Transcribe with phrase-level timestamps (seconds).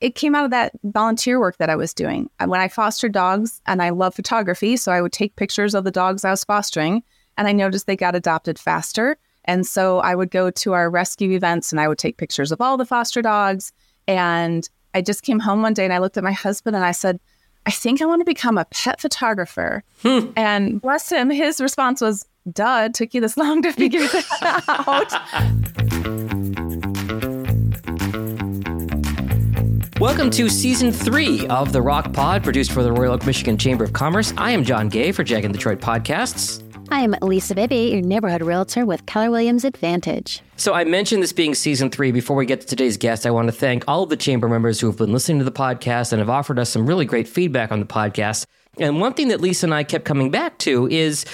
[0.00, 2.30] it came out of that volunteer work that I was doing.
[2.44, 5.90] When I fostered dogs and I love photography, so I would take pictures of the
[5.90, 7.02] dogs I was fostering
[7.36, 9.16] and I noticed they got adopted faster.
[9.44, 12.60] And so I would go to our rescue events and I would take pictures of
[12.60, 13.72] all the foster dogs.
[14.06, 16.92] And I just came home one day and I looked at my husband and I
[16.92, 17.18] said,
[17.66, 19.84] I think I want to become a pet photographer.
[20.02, 20.30] Hmm.
[20.36, 26.32] And bless him, his response was, duh, took you this long to figure that out.
[30.00, 33.82] Welcome to season three of the ROCC Pod, produced for the Royal Oak, Michigan Chamber
[33.82, 34.32] of Commerce.
[34.36, 36.62] I am John Gay for Jag in Detroit Podcasts.
[36.88, 40.40] I am Lisa Bibby, your neighborhood realtor with Keller Williams Advantage.
[40.56, 42.12] So, I mentioned this being season three.
[42.12, 44.78] Before we get to today's guest, I want to thank all of the chamber members
[44.78, 47.72] who have been listening to the podcast and have offered us some really great feedback
[47.72, 48.46] on the podcast.
[48.78, 51.26] And one thing that Lisa and I kept coming back to is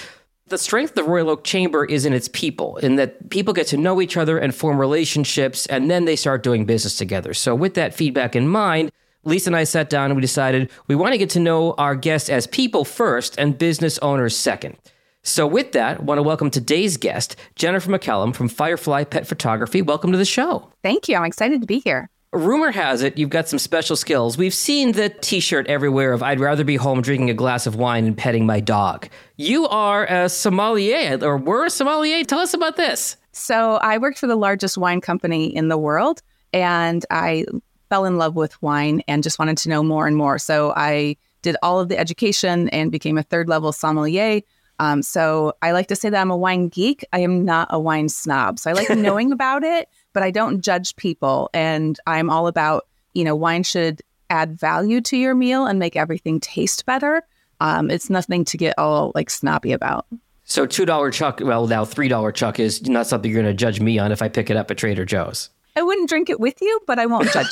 [0.47, 3.67] the strength of the Royal Oak Chamber is in its people, in that people get
[3.67, 7.33] to know each other and form relationships, and then they start doing business together.
[7.33, 8.91] So, with that feedback in mind,
[9.23, 11.95] Lisa and I sat down and we decided we want to get to know our
[11.95, 14.77] guests as people first and business owners second.
[15.23, 19.81] So, with that, I want to welcome today's guest, Jennifer McCallum from Firefly Pet Photography.
[19.81, 20.71] Welcome to the show.
[20.83, 21.15] Thank you.
[21.15, 24.37] I'm excited to be here rumor has it you've got some special skills.
[24.37, 27.75] We've seen the t shirt everywhere of I'd rather be home drinking a glass of
[27.75, 29.09] wine and petting my dog.
[29.37, 32.23] You are a sommelier, or were a sommelier.
[32.23, 33.17] Tell us about this.
[33.31, 36.21] So, I worked for the largest wine company in the world,
[36.53, 37.45] and I
[37.89, 40.37] fell in love with wine and just wanted to know more and more.
[40.39, 44.41] So, I did all of the education and became a third level sommelier.
[44.79, 47.05] Um, so I like to say that I'm a wine geek.
[47.13, 48.59] I am not a wine snob.
[48.59, 51.49] So I like knowing about it, but I don't judge people.
[51.53, 55.95] And I'm all about, you know, wine should add value to your meal and make
[55.97, 57.21] everything taste better.
[57.59, 60.07] Um, it's nothing to get all like snobby about.
[60.45, 63.57] So two dollar chuck, well now three dollar chuck is not something you're going to
[63.57, 65.49] judge me on if I pick it up at Trader Joe's.
[65.75, 67.47] I wouldn't drink it with you, but I won't judge.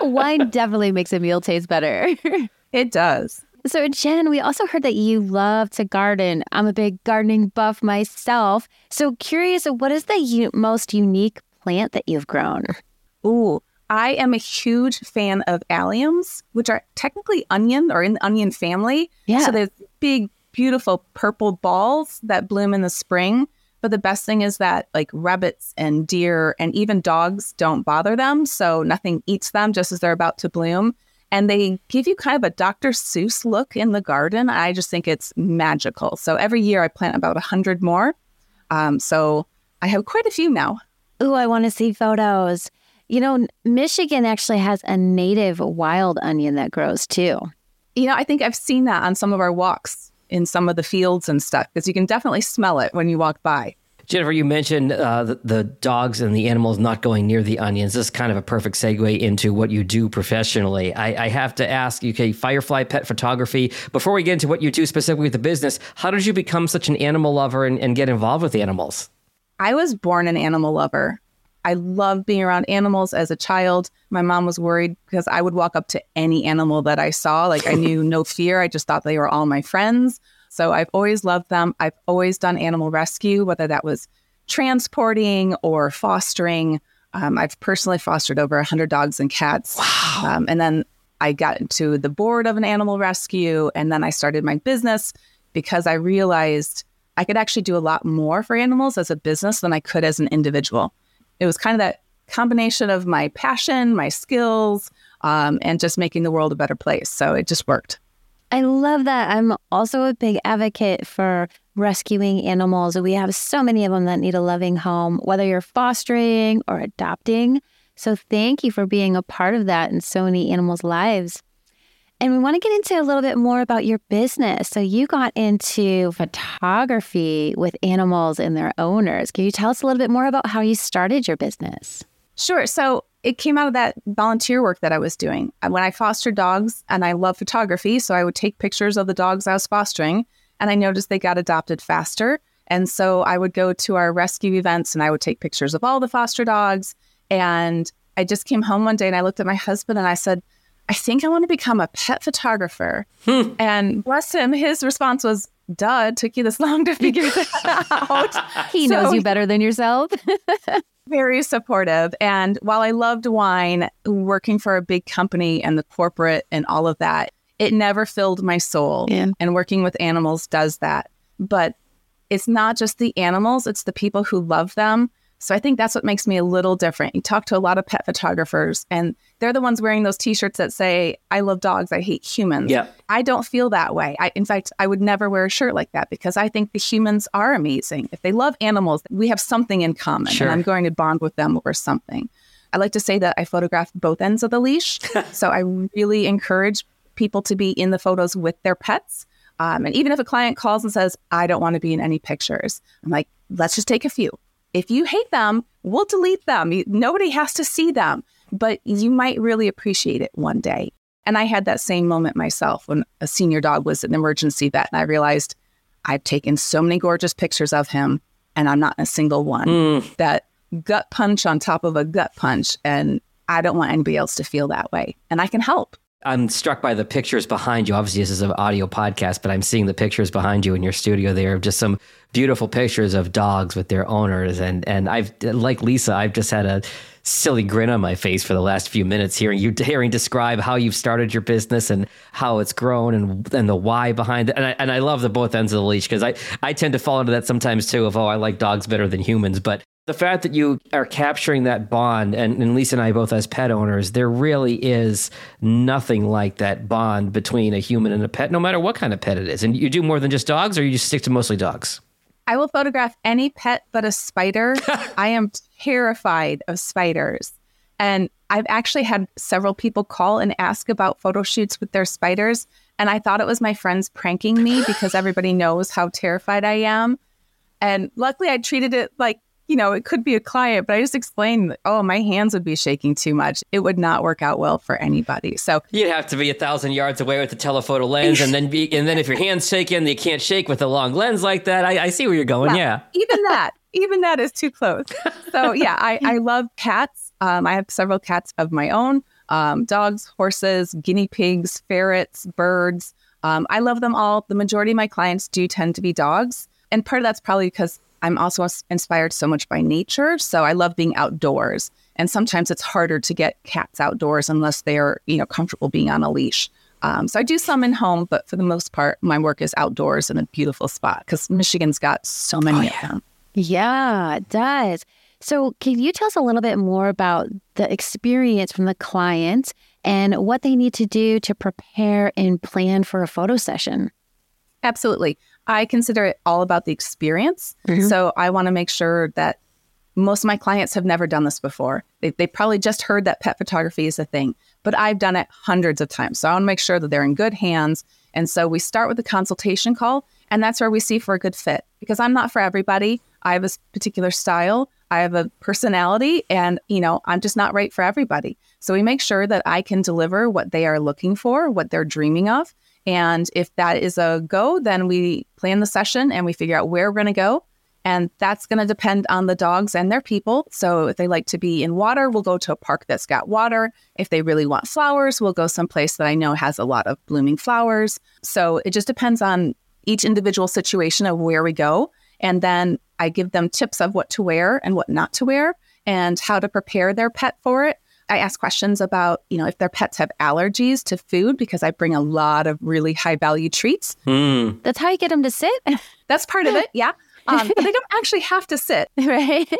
[0.02, 2.16] Wine definitely makes a meal taste better.
[2.72, 3.44] it does.
[3.66, 6.44] So, Jen, we also heard that you love to garden.
[6.52, 8.68] I'm a big gardening buff myself.
[8.90, 12.64] So, curious, what is the u- most unique plant that you've grown?
[13.26, 13.60] Ooh,
[13.90, 18.50] I am a huge fan of alliums, which are technically onion or in the onion
[18.52, 19.10] family.
[19.26, 19.40] Yeah.
[19.40, 19.70] So, there's
[20.00, 23.48] big, beautiful purple balls that bloom in the spring.
[23.80, 28.16] But the best thing is that like rabbits and deer and even dogs don't bother
[28.16, 28.44] them.
[28.44, 30.96] So nothing eats them just as they're about to bloom
[31.30, 32.90] and they give you kind of a Dr.
[32.90, 34.48] Seuss look in the garden.
[34.48, 36.16] I just think it's magical.
[36.16, 38.14] So every year I plant about a hundred more.
[38.70, 39.46] Um, so
[39.82, 40.78] I have quite a few now.
[41.22, 42.70] Ooh, I want to see photos.
[43.08, 47.40] You know, Michigan actually has a native wild onion that grows too.
[47.96, 50.76] You know, I think I've seen that on some of our walks in some of
[50.76, 53.74] the fields and stuff because you can definitely smell it when you walk by.
[54.08, 57.92] Jennifer, you mentioned uh, the, the, dogs and the animals not going near the onions.
[57.92, 60.94] This is kind of a perfect segue into what you do professionally.
[60.94, 63.70] I, I have to ask, you: okay, Firefly Pet Photography.
[63.92, 66.66] Before we get into what you do specifically with the business, how did you become
[66.68, 69.10] such an animal lover and, and get involved with animals?
[69.60, 71.20] I was born an animal lover.
[71.66, 73.90] I loved being around animals as a child.
[74.08, 77.46] My mom was worried because I would walk up to any animal that I saw.
[77.46, 78.62] Like I knew no fear.
[78.62, 80.18] I just thought they were all my friends.
[80.58, 81.72] So I've always loved them.
[81.78, 84.08] I've always done animal rescue, whether that was
[84.48, 86.80] transporting or fostering.
[87.12, 89.76] Um, I've personally fostered over 100 dogs and cats.
[89.78, 90.22] Wow.
[90.24, 90.84] Um, and then
[91.20, 93.70] I got into the board of an animal rescue.
[93.76, 95.12] And then I started my business
[95.52, 96.82] because I realized
[97.16, 100.02] I could actually do a lot more for animals as a business than I could
[100.02, 100.92] as an individual.
[101.38, 104.90] It was kind of that combination of my passion, my skills,
[105.20, 107.10] um, and just making the world a better place.
[107.10, 108.00] So it just worked.
[108.50, 109.36] I love that.
[109.36, 112.98] I'm also a big advocate for rescuing animals.
[112.98, 116.80] We have so many of them that need a loving home, whether you're fostering or
[116.80, 117.60] adopting.
[117.94, 121.42] So thank you for being a part of that in so many animals' lives.
[122.20, 124.68] And we want to get into a little bit more about your business.
[124.68, 129.30] So you got into photography with animals and their owners.
[129.30, 132.02] Can you tell us a little bit more about how you started your business?
[132.34, 132.66] Sure.
[132.66, 135.52] So it came out of that volunteer work that I was doing.
[135.66, 139.14] When I fostered dogs and I love photography, so I would take pictures of the
[139.14, 140.24] dogs I was fostering
[140.60, 142.40] and I noticed they got adopted faster.
[142.68, 145.82] And so I would go to our rescue events and I would take pictures of
[145.82, 146.94] all the foster dogs.
[147.30, 150.14] And I just came home one day and I looked at my husband and I
[150.14, 150.42] said,
[150.88, 153.06] I think I want to become a pet photographer.
[153.24, 153.52] Hmm.
[153.58, 157.86] And bless him, his response was, duh, it took you this long to figure that
[158.10, 158.70] out.
[158.70, 160.12] he so, knows you better than yourself.
[161.08, 162.14] very supportive.
[162.20, 166.86] And while I loved wine, working for a big company and the corporate and all
[166.86, 169.06] of that, it never filled my soul.
[169.08, 169.28] Yeah.
[169.40, 171.10] And working with animals does that.
[171.38, 171.74] But
[172.30, 175.10] it's not just the animals, it's the people who love them.
[175.40, 177.14] So I think that's what makes me a little different.
[177.14, 180.58] You talk to a lot of pet photographers, and they're the ones wearing those T-shirts
[180.58, 182.86] that say "I love dogs, I hate humans." Yeah.
[183.08, 184.16] I don't feel that way.
[184.18, 186.78] I, in fact, I would never wear a shirt like that because I think the
[186.78, 188.08] humans are amazing.
[188.12, 190.46] If they love animals, we have something in common, Sure.
[190.48, 192.28] and I'm going to bond with them over something.
[192.72, 194.98] I like to say that I photograph both ends of the leash,
[195.32, 195.60] so I
[195.96, 196.84] really encourage
[197.14, 199.24] people to be in the photos with their pets.
[199.60, 202.00] Um, and even if a client calls and says, I don't want to be in
[202.00, 204.30] any pictures, I'm like, let's just take a few.
[204.74, 206.82] If you hate them, we'll delete them.
[206.86, 208.22] Nobody has to see them,
[208.52, 210.92] but you might really appreciate it one day.
[211.24, 214.88] And I had that same moment myself when a senior dog was an emergency vet,
[214.92, 215.54] and I realized
[216.04, 218.20] I've taken so many gorgeous pictures of him,
[218.56, 219.68] and I'm not in a single one.
[219.68, 220.16] Mm.
[220.16, 220.46] That
[220.84, 224.44] gut punch on top of a gut punch, and I don't want anybody else to
[224.44, 225.16] feel that way.
[225.30, 225.96] And I can help.
[226.24, 227.94] I'm struck by the pictures behind you.
[227.94, 230.92] Obviously, this is an audio podcast, but I'm seeing the pictures behind you in your
[230.92, 231.98] studio there of just some
[232.32, 234.58] beautiful pictures of dogs with their owners.
[234.58, 236.82] And and I've like Lisa, I've just had a
[237.22, 240.74] silly grin on my face for the last few minutes hearing you hearing describe how
[240.74, 244.56] you've started your business and how it's grown and and the why behind it.
[244.56, 246.34] And I and I love the both ends of the leash because I
[246.64, 249.20] I tend to fall into that sometimes too of oh I like dogs better than
[249.20, 253.12] humans, but the fact that you are capturing that bond, and, and Lisa and I
[253.12, 258.24] both as pet owners, there really is nothing like that bond between a human and
[258.24, 259.62] a pet, no matter what kind of pet it is.
[259.62, 262.00] And you do more than just dogs, or you just stick to mostly dogs?
[262.46, 264.76] I will photograph any pet but a spider.
[265.18, 267.52] I am terrified of spiders.
[267.98, 272.66] And I've actually had several people call and ask about photo shoots with their spiders.
[272.98, 276.74] And I thought it was my friends pranking me because everybody knows how terrified I
[276.74, 277.18] am.
[277.82, 281.00] And luckily, I treated it like, you know, it could be a client, but I
[281.00, 283.62] just explained, oh, my hands would be shaking too much.
[283.70, 285.58] It would not work out well for anybody.
[285.58, 288.68] So You'd have to be a thousand yards away with the telephoto lens, and then
[288.68, 291.64] be, and then if your hands shaking, you can't shake with a long lens like
[291.64, 291.84] that.
[291.84, 292.74] I, I see where you're going.
[292.74, 293.00] Yeah.
[293.12, 295.04] even that, even that is too close.
[295.52, 297.32] So yeah, I, I love cats.
[297.42, 303.14] Um, I have several cats of my own, um, dogs, horses, guinea pigs, ferrets, birds.
[303.42, 304.46] Um, I love them all.
[304.48, 306.68] The majority of my clients do tend to be dogs.
[306.90, 310.38] And part of that's probably because I'm also inspired so much by nature.
[310.38, 311.90] So I love being outdoors.
[312.16, 316.10] And sometimes it's harder to get cats outdoors unless they are, you know, comfortable being
[316.10, 316.70] on a leash.
[317.02, 319.74] Um, so I do some in home, but for the most part, my work is
[319.76, 323.22] outdoors in a beautiful spot because Michigan's got so many of them.
[323.54, 325.04] Yeah, it does.
[325.40, 329.72] So, can you tell us a little bit more about the experience from the client
[330.04, 334.10] and what they need to do to prepare and plan for a photo session?
[334.82, 335.38] Absolutely.
[335.68, 337.76] I consider it all about the experience.
[337.86, 338.08] Mm-hmm.
[338.08, 339.60] So I want to make sure that
[340.16, 342.02] most of my clients have never done this before.
[342.20, 345.46] They, they probably just heard that pet photography is a thing, but I've done it
[345.50, 346.40] hundreds of times.
[346.40, 348.04] So I want to make sure that they're in good hands.
[348.34, 351.38] And so we start with a consultation call, and that's where we see for a
[351.38, 353.20] good fit because I'm not for everybody.
[353.42, 357.72] I have a particular style, I have a personality, and you know, I'm just not
[357.72, 358.58] right for everybody.
[358.80, 362.04] So we make sure that I can deliver what they are looking for, what they're
[362.04, 362.74] dreaming of.
[363.08, 366.90] And if that is a go, then we plan the session and we figure out
[366.90, 367.64] where we're going to go.
[368.04, 370.68] And that's going to depend on the dogs and their people.
[370.70, 373.48] So if they like to be in water, we'll go to a park that's got
[373.48, 373.92] water.
[374.18, 377.16] If they really want flowers, we'll go someplace that I know has a lot of
[377.24, 378.20] blooming flowers.
[378.42, 379.74] So it just depends on
[380.04, 382.10] each individual situation of where we go.
[382.40, 385.72] And then I give them tips of what to wear and what not to wear
[386.04, 387.96] and how to prepare their pet for it.
[388.28, 391.90] I ask questions about, you know, if their pets have allergies to food because I
[391.90, 394.16] bring a lot of really high value treats.
[394.24, 394.72] Hmm.
[394.82, 395.72] That's how you get them to sit,
[396.28, 397.12] That's part of it, yeah.
[397.46, 399.08] Um, but they don't actually have to sit.
[399.16, 399.70] right?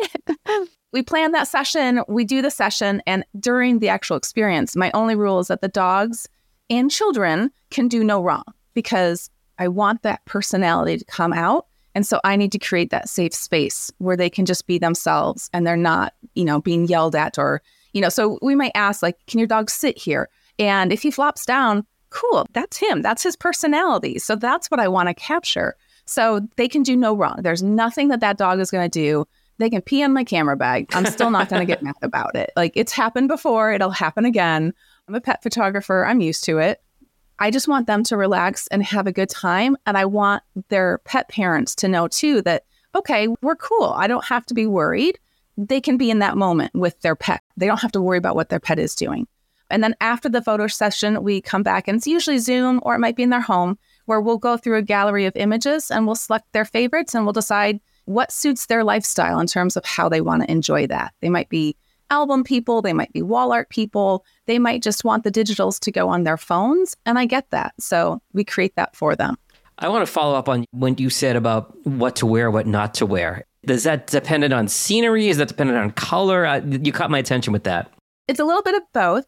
[0.92, 5.14] We plan that session, we do the session, and during the actual experience, my only
[5.14, 6.26] rule is that the dogs
[6.70, 11.66] and children can do no wrong because I want that personality to come out.
[11.94, 15.50] And so I need to create that safe space where they can just be themselves
[15.52, 17.60] and they're not, you know, being yelled at or,
[17.98, 20.28] you know, so we might ask, like, can your dog sit here?
[20.60, 23.02] And if he flops down, cool, that's him.
[23.02, 24.20] That's his personality.
[24.20, 25.74] So that's what I want to capture.
[26.06, 27.40] So they can do no wrong.
[27.42, 29.26] There's nothing that that dog is going to do.
[29.58, 30.86] They can pee on my camera bag.
[30.92, 32.52] I'm still not going to get mad about it.
[32.54, 34.72] Like it's happened before, it'll happen again.
[35.08, 36.80] I'm a pet photographer, I'm used to it.
[37.40, 39.76] I just want them to relax and have a good time.
[39.86, 42.64] And I want their pet parents to know too that,
[42.94, 43.92] okay, we're cool.
[43.96, 45.18] I don't have to be worried.
[45.58, 47.42] They can be in that moment with their pet.
[47.56, 49.26] They don't have to worry about what their pet is doing.
[49.70, 53.00] And then after the photo session, we come back and it's usually Zoom or it
[53.00, 56.14] might be in their home where we'll go through a gallery of images and we'll
[56.14, 60.22] select their favorites and we'll decide what suits their lifestyle in terms of how they
[60.22, 61.12] want to enjoy that.
[61.20, 61.76] They might be
[62.10, 65.90] album people, they might be wall art people, they might just want the digitals to
[65.90, 66.96] go on their phones.
[67.04, 67.74] And I get that.
[67.78, 69.36] So we create that for them.
[69.78, 72.94] I want to follow up on when you said about what to wear, what not
[72.94, 73.44] to wear.
[73.64, 75.28] Is that dependent on scenery?
[75.28, 76.46] Is that dependent on color?
[76.46, 77.92] Uh, you caught my attention with that.
[78.28, 79.26] It's a little bit of both.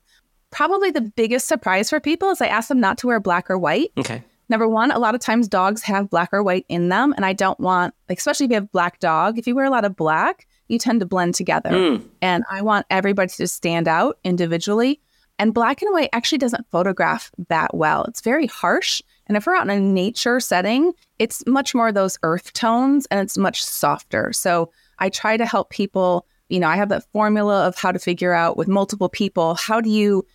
[0.51, 3.59] Probably the biggest surprise for people is I ask them not to wear black or
[3.59, 3.93] white.
[3.99, 4.23] Okay.
[4.49, 7.15] Number one, a lot of times dogs have black or white in them.
[7.17, 9.65] And I don't want, like, especially if you have a black dog, if you wear
[9.65, 11.71] a lot of black, you tend to blend together.
[11.71, 12.09] Mm.
[12.21, 15.01] And I want everybody to stand out individually.
[15.39, 18.05] And black and white actually doesn't photograph that well.
[18.05, 19.03] It's very harsh.
[19.27, 23.21] And if we're out in a nature setting, it's much more those earth tones and
[23.21, 24.33] it's much softer.
[24.33, 26.27] So I try to help people.
[26.49, 29.81] You know, I have that formula of how to figure out with multiple people how
[29.83, 30.27] do you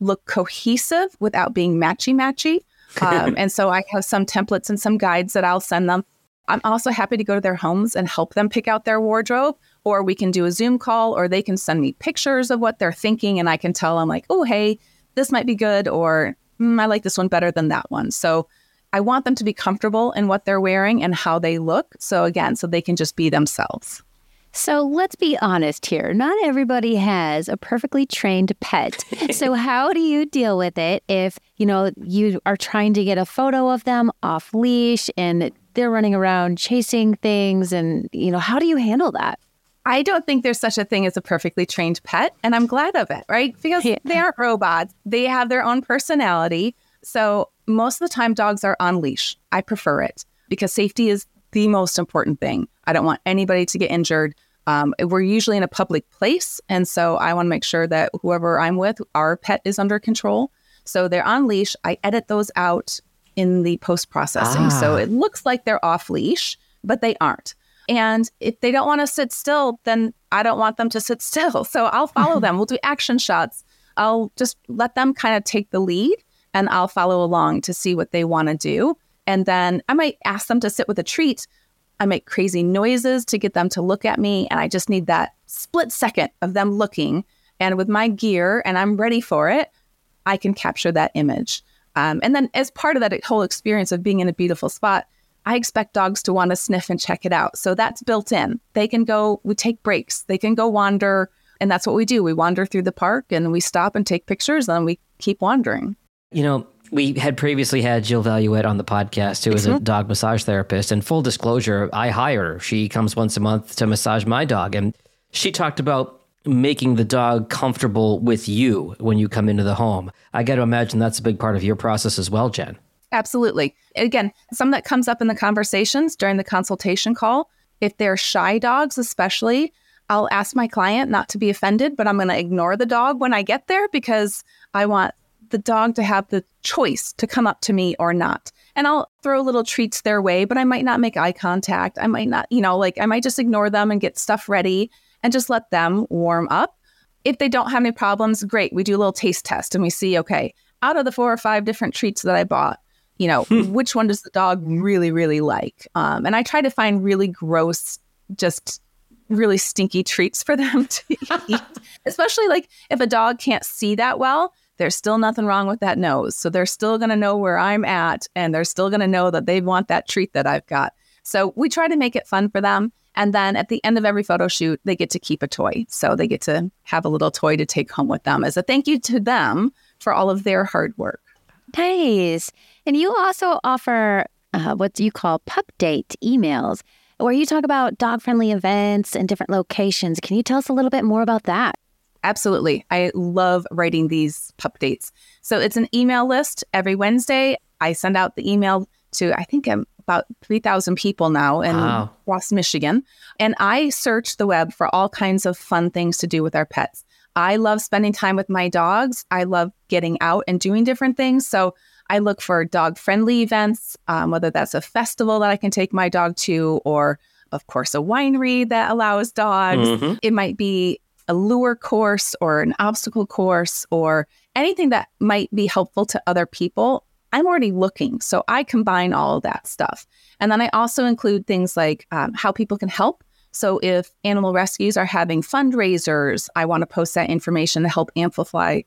[0.00, 2.60] look cohesive without being matchy matchy.
[3.02, 6.04] Um, and so I have some templates and some guides that I'll send them.
[6.48, 9.54] I'm also happy to go to their homes and help them pick out their wardrobe,
[9.84, 12.80] or we can do a Zoom call, or they can send me pictures of what
[12.80, 14.80] they're thinking, and I can tell them, like, oh, hey,
[15.14, 18.10] this might be good, or mm, I like this one better than that one.
[18.10, 18.48] So
[18.92, 21.94] I want them to be comfortable in what they're wearing and how they look.
[21.98, 24.02] So, again, so they can just be themselves.
[24.52, 26.12] So let's be honest here.
[26.12, 29.04] Not everybody has a perfectly trained pet.
[29.30, 33.16] so how do you deal with it if, you know, you are trying to get
[33.16, 38.40] a photo of them off leash and they're running around chasing things and, you know,
[38.40, 39.38] how do you handle that?
[39.86, 42.96] I don't think there's such a thing as a perfectly trained pet, and I'm glad
[42.96, 43.54] of it, right?
[43.62, 43.96] Because Yeah.
[44.04, 44.92] they aren't robots.
[45.06, 46.74] They have their own personality.
[47.02, 49.36] So most of the time dogs are on leash.
[49.52, 52.68] I prefer it because safety is the most important thing.
[52.84, 54.34] I don't want anybody to get injured.
[54.66, 58.10] Um, we're usually in a public place, and so I want to make sure that
[58.22, 60.52] whoever I'm with, our pet is under control.
[60.84, 61.74] So they're on leash.
[61.84, 63.00] I edit those out
[63.36, 64.98] in the post processing, so Ah.
[64.98, 67.54] it looks like they're off leash, but they aren't.
[67.88, 71.20] And if they don't want to sit still, then I don't want them to sit
[71.30, 71.64] still.
[71.64, 72.56] So I'll follow them.
[72.56, 73.64] We'll do action shots.
[73.96, 76.16] I'll just let them kind of take the lead
[76.54, 78.96] and I'll follow along to see what they want to do.
[79.26, 81.46] And then I might ask them to sit with a treat.
[82.00, 84.48] I make crazy noises to get them to look at me.
[84.50, 87.24] And I just need that split second of them looking.
[87.60, 89.70] And with my gear and I'm ready for it,
[90.26, 91.62] I can capture that image.
[91.96, 95.06] Um, and then, as part of that whole experience of being in a beautiful spot,
[95.46, 97.56] I expect dogs to want to sniff and check it out.
[97.58, 98.60] So that's built in.
[98.74, 101.30] They can go, we take breaks, they can go wander.
[101.60, 102.22] And that's what we do.
[102.22, 105.96] We wander through the park and we stop and take pictures and we keep wandering.
[106.32, 110.08] You know, we had previously had Jill Valuette on the podcast, who is a dog
[110.08, 110.90] massage therapist.
[110.92, 112.60] And full disclosure, I hire her.
[112.60, 114.74] She comes once a month to massage my dog.
[114.74, 114.96] And
[115.30, 120.10] she talked about making the dog comfortable with you when you come into the home.
[120.32, 122.78] I got to imagine that's a big part of your process as well, Jen.
[123.12, 123.74] Absolutely.
[123.96, 127.50] Again, some that comes up in the conversations during the consultation call.
[127.80, 129.72] If they're shy dogs, especially,
[130.08, 133.20] I'll ask my client not to be offended, but I'm going to ignore the dog
[133.20, 134.44] when I get there because
[134.74, 135.14] I want
[135.50, 138.50] the dog to have the choice to come up to me or not.
[138.76, 141.98] And I'll throw little treats their way, but I might not make eye contact.
[142.00, 144.90] I might not, you know, like I might just ignore them and get stuff ready
[145.22, 146.76] and just let them warm up.
[147.24, 148.72] If they don't have any problems, great.
[148.72, 151.36] We do a little taste test and we see, okay, out of the four or
[151.36, 152.78] five different treats that I bought,
[153.18, 155.86] you know, which one does the dog really, really like?
[155.94, 157.98] Um, and I try to find really gross,
[158.34, 158.80] just
[159.30, 161.02] really stinky treats for them to
[161.48, 161.60] eat,
[162.06, 164.52] especially like if a dog can't see that well.
[164.80, 166.34] There's still nothing wrong with that nose.
[166.34, 169.30] So they're still going to know where I'm at and they're still going to know
[169.30, 170.94] that they want that treat that I've got.
[171.22, 172.90] So we try to make it fun for them.
[173.14, 175.84] And then at the end of every photo shoot, they get to keep a toy.
[175.90, 178.62] So they get to have a little toy to take home with them as a
[178.62, 181.20] thank you to them for all of their hard work.
[181.76, 182.50] Nice.
[182.86, 186.80] And you also offer uh, what you call Pupdate emails,
[187.18, 190.20] where you talk about dog friendly events and different locations.
[190.20, 191.74] Can you tell us a little bit more about that?
[192.22, 192.84] Absolutely.
[192.90, 195.10] I love writing these Pupdates.
[195.40, 197.56] So it's an email list every Wednesday.
[197.80, 202.10] I send out the email to, I think I'm about 3,000 people now in Wow.
[202.26, 203.04] Ross, Michigan.
[203.38, 206.66] And I search the web for all kinds of fun things to do with our
[206.66, 207.04] pets.
[207.36, 209.24] I love spending time with my dogs.
[209.30, 211.46] I love getting out and doing different things.
[211.46, 211.74] So
[212.10, 215.92] I look for dog friendly events, um, whether that's a festival that I can take
[215.92, 217.20] my dog to, or
[217.52, 219.88] of course, a winery that allows dogs.
[219.88, 220.18] Mhm.
[220.22, 221.00] It might be
[221.30, 226.44] a lure course or an obstacle course or anything that might be helpful to other
[226.44, 227.06] people.
[227.32, 228.20] I'm already looking.
[228.20, 230.08] So I combine all of that stuff.
[230.40, 233.22] And then I also include things like um, how people can help.
[233.52, 238.10] So if animal rescues are having fundraisers, I want to post that information to help
[238.16, 238.80] amplify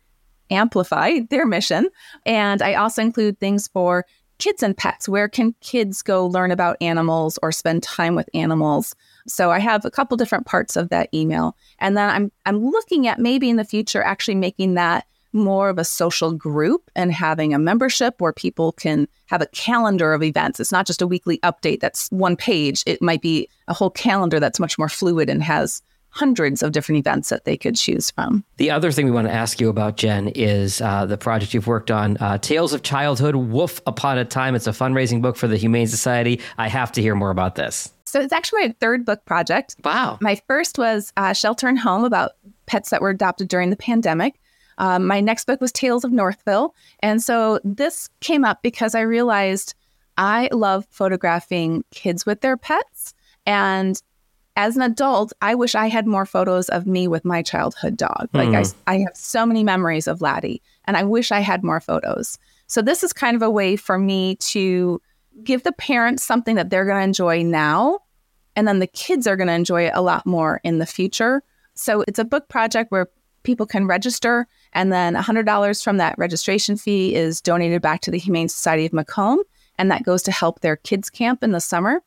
[0.51, 1.87] amplify their mission.
[2.25, 4.05] And I also include things for
[4.37, 5.07] kids and pets.
[5.07, 8.93] Where can kids go learn about animals or spend time with animals?
[9.27, 11.55] So I have a couple different parts of that email.
[11.79, 15.79] And then I'm I'm looking at maybe in the future actually making that more of
[15.79, 20.59] a social group and having a membership where people can have a calendar of events.
[20.59, 22.83] It's not just a weekly update that's one page.
[22.85, 25.81] It might be a whole calendar that's much more fluid and has
[26.13, 28.43] hundreds of different events that they could choose from.
[28.57, 31.65] The other thing we want to ask you about, Jen, is uh, the project you've
[31.65, 34.53] worked on, uh, Tails of Childhood, Woof Upon a Time.
[34.53, 36.39] It's a fundraising book for the Humane Society.
[36.57, 37.91] I have to hear more about this.
[38.05, 39.75] So it's actually my third book project.
[39.83, 40.19] Wow.
[40.21, 42.33] My first was uh, Shelter and Home about
[42.67, 44.39] pets that were adopted during the pandemic.
[44.77, 46.75] Um, my next book was Tails of Northville.
[46.99, 49.73] And so this came up because I realized
[50.15, 53.15] I love photographing kids with their pets.
[53.47, 53.99] And
[54.55, 58.29] as an adult, I wish I had more photos of me with my childhood dog.
[58.33, 58.73] Like mm.
[58.87, 62.37] I, I have so many memories of Laddie, and I wish I had more photos.
[62.67, 65.01] So this is kind of a way for me to
[65.43, 67.99] give the parents something that they're going to enjoy now
[68.55, 71.43] and then the kids are going to enjoy it a lot more in the future.
[71.73, 73.09] So it's a book project where
[73.43, 78.17] people can register, and then $100 from that registration fee is donated back to the
[78.17, 79.43] Humane Society of Macomb,
[79.77, 82.01] and that goes to help their kids' camp in the summer.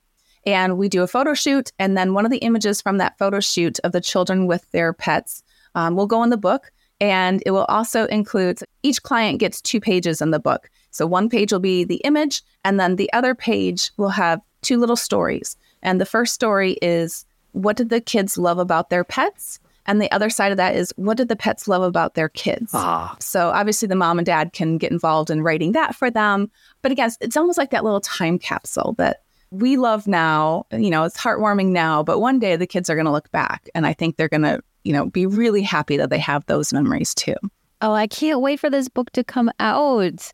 [0.46, 3.40] And we do a photo shoot, and then one of the images from that photo
[3.40, 5.42] shoot of the children with their pets
[5.74, 6.70] um, will go in the book.
[7.00, 10.70] And it will also include each client gets two pages in the book.
[10.90, 14.78] So one page will be the image, and then the other page will have two
[14.78, 15.56] little stories.
[15.82, 19.58] And the first story is what did the kids love about their pets?
[19.86, 22.72] And the other side of that is what did the pets love about their kids?
[22.74, 23.16] Ah.
[23.20, 26.50] So obviously the mom and dad can get involved in writing that for them.
[26.82, 30.66] But again, it's almost like that little time capsule that we love now.
[30.72, 33.68] You know, it's heartwarming now, but one day the kids are going to look back
[33.74, 36.72] and I think they're going to, you know, be really happy that they have those
[36.72, 37.36] memories too.
[37.80, 40.32] Oh, I can't wait for this book to come out.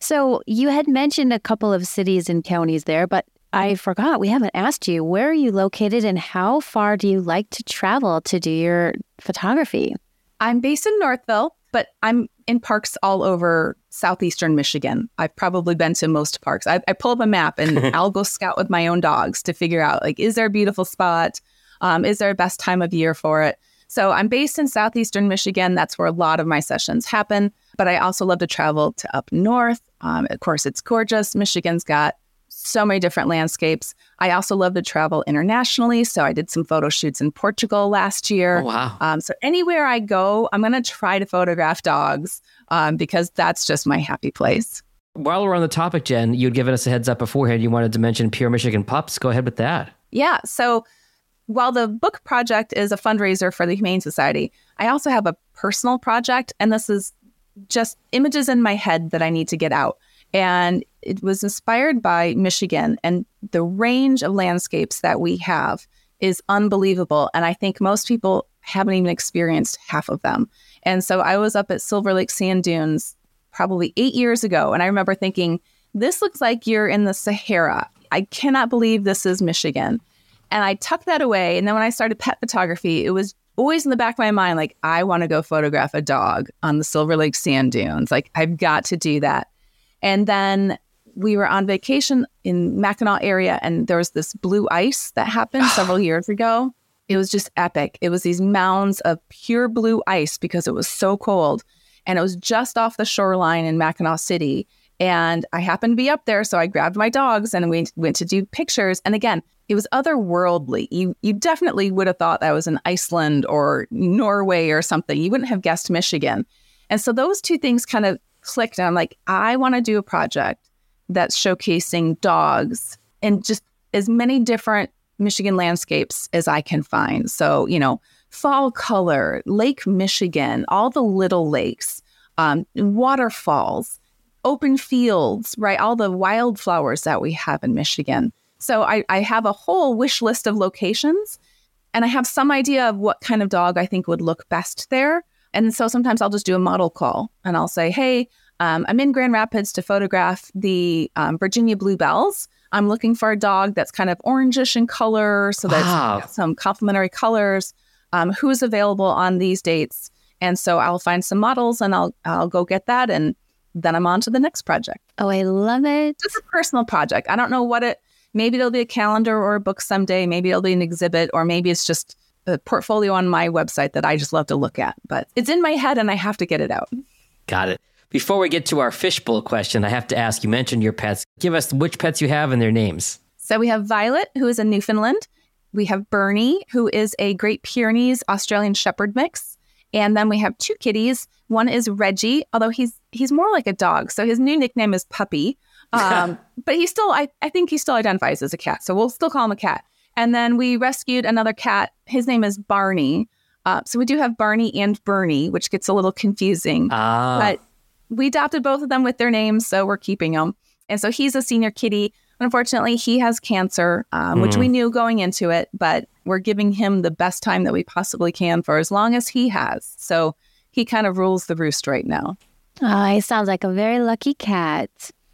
[0.00, 4.28] So, you had mentioned a couple of cities and counties there, but I forgot, we
[4.28, 8.20] haven't asked you, where are you located and how far do you like to travel
[8.20, 9.94] to do your photography?
[10.40, 15.08] I'm based in Northville, but I'm in parks all over southeastern Michigan.
[15.18, 16.66] I've probably been to most parks.
[16.66, 19.52] I, I pull up a map and I'll go scout with my own dogs to
[19.52, 21.40] figure out like, is there a beautiful spot?
[21.80, 23.58] Um, is there a best time of year for it?
[23.88, 25.74] So I'm based in southeastern Michigan.
[25.74, 27.52] That's where a lot of my sessions happen.
[27.76, 29.80] But I also love to travel to up north.
[30.02, 31.34] Um, of course, it's gorgeous.
[31.34, 32.16] Michigan's got
[32.66, 33.94] so many different landscapes.
[34.18, 36.04] I also love to travel internationally.
[36.04, 38.58] So I did some photo shoots in Portugal last year.
[38.58, 38.96] Oh, wow.
[39.00, 43.66] Um, so anywhere I go, I'm going to try to photograph dogs um, because that's
[43.66, 44.82] just my happy place.
[45.14, 47.62] While we're on the topic, Jen, you'd given us a heads up beforehand.
[47.62, 49.18] You wanted to mention Pure Michigan Pups.
[49.18, 49.92] Go ahead with that.
[50.10, 50.38] Yeah.
[50.44, 50.84] So
[51.46, 55.36] while the book project is a fundraiser for the Humane Society, I also have a
[55.54, 57.12] personal project, and this is
[57.68, 59.98] just images in my head that I need to get out.
[60.34, 65.86] And it was inspired by Michigan and the range of landscapes that we have
[66.20, 67.30] is unbelievable.
[67.32, 70.50] And I think most people haven't even experienced half of them.
[70.82, 73.16] And so I was up at Silver Lake Sand Dunes
[73.52, 74.74] probably eight years ago.
[74.74, 75.60] And I remember thinking,
[75.94, 77.88] this looks like you're in the Sahara.
[78.12, 80.00] I cannot believe this is Michigan.
[80.50, 81.56] And I tucked that away.
[81.56, 84.30] And then when I started pet photography, it was always in the back of my
[84.30, 88.10] mind, like, I want to go photograph a dog on the Silver Lake Sand Dunes.
[88.10, 89.48] Like, I've got to do that.
[90.02, 90.78] And then
[91.14, 95.66] we were on vacation in Mackinac area and there was this blue ice that happened
[95.70, 96.72] several years ago.
[97.08, 97.98] It was just epic.
[98.00, 101.64] It was these mounds of pure blue ice because it was so cold.
[102.06, 104.66] And it was just off the shoreline in Mackinac City.
[105.00, 106.44] And I happened to be up there.
[106.44, 109.00] So I grabbed my dogs and we went to do pictures.
[109.04, 110.88] And again, it was otherworldly.
[110.90, 115.20] You, you definitely would have thought that was in Iceland or Norway or something.
[115.20, 116.46] You wouldn't have guessed Michigan.
[116.90, 118.78] And so those two things kind of clicked.
[118.78, 120.68] And I'm like, I want to do a project
[121.08, 123.62] that's showcasing dogs in just
[123.94, 127.30] as many different Michigan landscapes as I can find.
[127.30, 132.02] So, you know, fall color, Lake Michigan, all the little lakes,
[132.36, 133.98] um, waterfalls,
[134.44, 135.80] open fields, right?
[135.80, 138.32] All the wildflowers that we have in Michigan.
[138.58, 141.38] So I, I have a whole wish list of locations
[141.94, 144.90] and I have some idea of what kind of dog I think would look best
[144.90, 145.24] there.
[145.54, 148.28] And so sometimes I'll just do a model call and I'll say, hey,
[148.60, 152.48] um, I'm in Grand Rapids to photograph the um, Virginia Bluebells.
[152.72, 156.22] I'm looking for a dog that's kind of orangish in color, so that's wow.
[156.26, 157.72] some complementary colors.
[158.12, 160.10] Um, who's available on these dates?
[160.40, 163.34] And so I'll find some models and I'll I'll go get that, and
[163.74, 165.00] then I'm on to the next project.
[165.18, 166.16] Oh, I love it!
[166.22, 167.28] It's a personal project.
[167.28, 167.98] I don't know what it.
[168.34, 170.26] Maybe it'll be a calendar or a book someday.
[170.26, 172.16] Maybe it'll be an exhibit, or maybe it's just
[172.48, 174.96] a portfolio on my website that I just love to look at.
[175.06, 176.88] But it's in my head and I have to get it out.
[177.46, 177.80] Got it.
[178.10, 181.26] Before we get to our fishbowl question, I have to ask you mentioned your pets.
[181.40, 183.18] Give us which pets you have and their names.
[183.36, 185.28] So we have Violet, who is a Newfoundland.
[185.72, 189.58] We have Bernie, who is a Great Pyrenees Australian Shepherd mix.
[189.92, 191.28] And then we have two kitties.
[191.48, 194.10] One is Reggie, although he's he's more like a dog.
[194.10, 195.58] So his new nickname is Puppy.
[195.90, 198.82] Um, but he still, I, I think he still identifies as a cat.
[198.82, 199.84] So we'll still call him a cat.
[200.18, 201.92] And then we rescued another cat.
[202.06, 203.28] His name is Barney.
[203.64, 206.88] Uh, so we do have Barney and Bernie, which gets a little confusing.
[206.90, 207.38] Ah.
[207.40, 207.60] But
[208.08, 210.56] we adopted both of them with their names, so we're keeping them.
[210.88, 212.12] And so he's a senior kitty.
[212.40, 217.02] Unfortunately, he has cancer, um, which we knew going into it, but we're giving him
[217.02, 219.94] the best time that we possibly can for as long as he has.
[219.98, 220.34] So
[220.72, 222.36] he kind of rules the roost right now.
[222.82, 224.90] Oh, he sounds like a very lucky cat.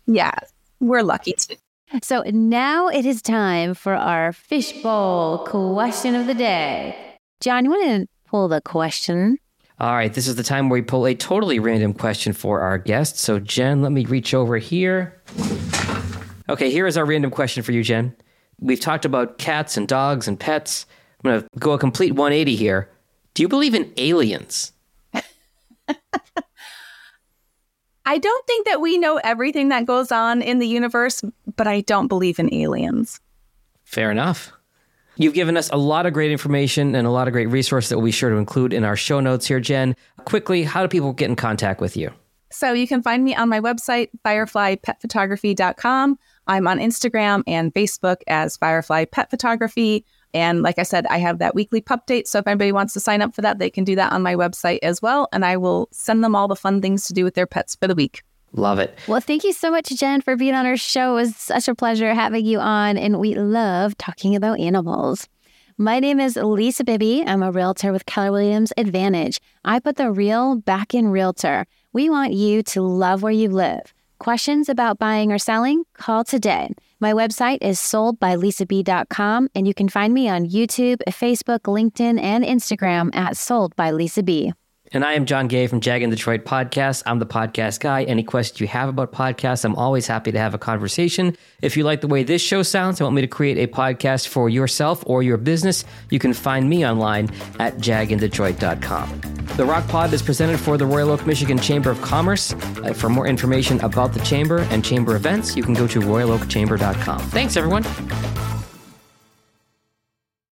[0.06, 0.34] Yeah,
[0.80, 1.32] we're lucky.
[1.38, 1.54] Too.
[2.02, 6.96] So now it is time for our fishbowl question of the day.
[7.40, 9.38] John, you want to pull the question?
[9.78, 12.78] All right, this is the time where we pull a totally random question for our
[12.78, 13.18] guest.
[13.18, 15.20] So, Jen, let me reach over here.
[16.48, 18.14] Okay, here is our random question for you, Jen.
[18.60, 20.86] We've talked about cats and dogs and pets.
[21.24, 22.90] I'm going to go a complete 180 here.
[23.34, 24.72] Do you believe in aliens?
[28.06, 31.22] I don't think that we know everything that goes on in the universe,
[31.56, 33.20] but I don't believe in aliens.
[33.84, 34.52] Fair enough.
[35.16, 37.96] You've given us a lot of great information and a lot of great resources that
[37.96, 39.94] we'll be sure to include in our show notes here, Jen.
[40.24, 42.10] Quickly, how do people get in contact with you?
[42.50, 46.18] So you can find me on my website, fireflypetphotography.com.
[46.46, 50.04] I'm on Instagram and Facebook as Firefly Pet Photography.
[50.34, 52.26] And like I said, I have that weekly Pupdate.
[52.26, 54.34] So if anybody wants to sign up for that, they can do that on my
[54.34, 55.28] website as well.
[55.32, 57.86] And I will send them all the fun things to do with their pets for
[57.86, 58.22] the week.
[58.52, 58.98] Love it.
[59.08, 61.12] Well, thank you so much, Jen, for being on our show.
[61.12, 65.28] It was such a pleasure having you on, and we love talking about animals.
[65.76, 67.24] My name is Lisa Bibby.
[67.26, 69.40] I'm a realtor with Keller Williams Advantage.
[69.64, 71.66] I put the real back in realtor.
[71.92, 73.92] We want you to love where you live.
[74.20, 75.82] Questions about buying or selling?
[75.94, 76.70] Call today.
[77.00, 83.14] My website is soldbylisab.com, and you can find me on YouTube, Facebook, LinkedIn, and Instagram
[83.14, 84.52] at Sold by Lisa B.
[84.92, 87.02] And I am John Gay from Jag in Detroit Podcast.
[87.06, 88.04] I'm the podcast guy.
[88.04, 91.36] Any questions you have about podcasts, I'm always happy to have a conversation.
[91.62, 94.28] If you like the way this show sounds and want me to create a podcast
[94.28, 99.20] for yourself or your business, you can find me online at jagindetroit.com.
[99.56, 102.52] The ROCC Pod is presented for the Royal Oak, Michigan Chamber of Commerce.
[102.52, 107.20] Uh, for more information about the chamber and chamber events, you can go to royaloakchamber.com.
[107.30, 107.84] Thanks, everyone.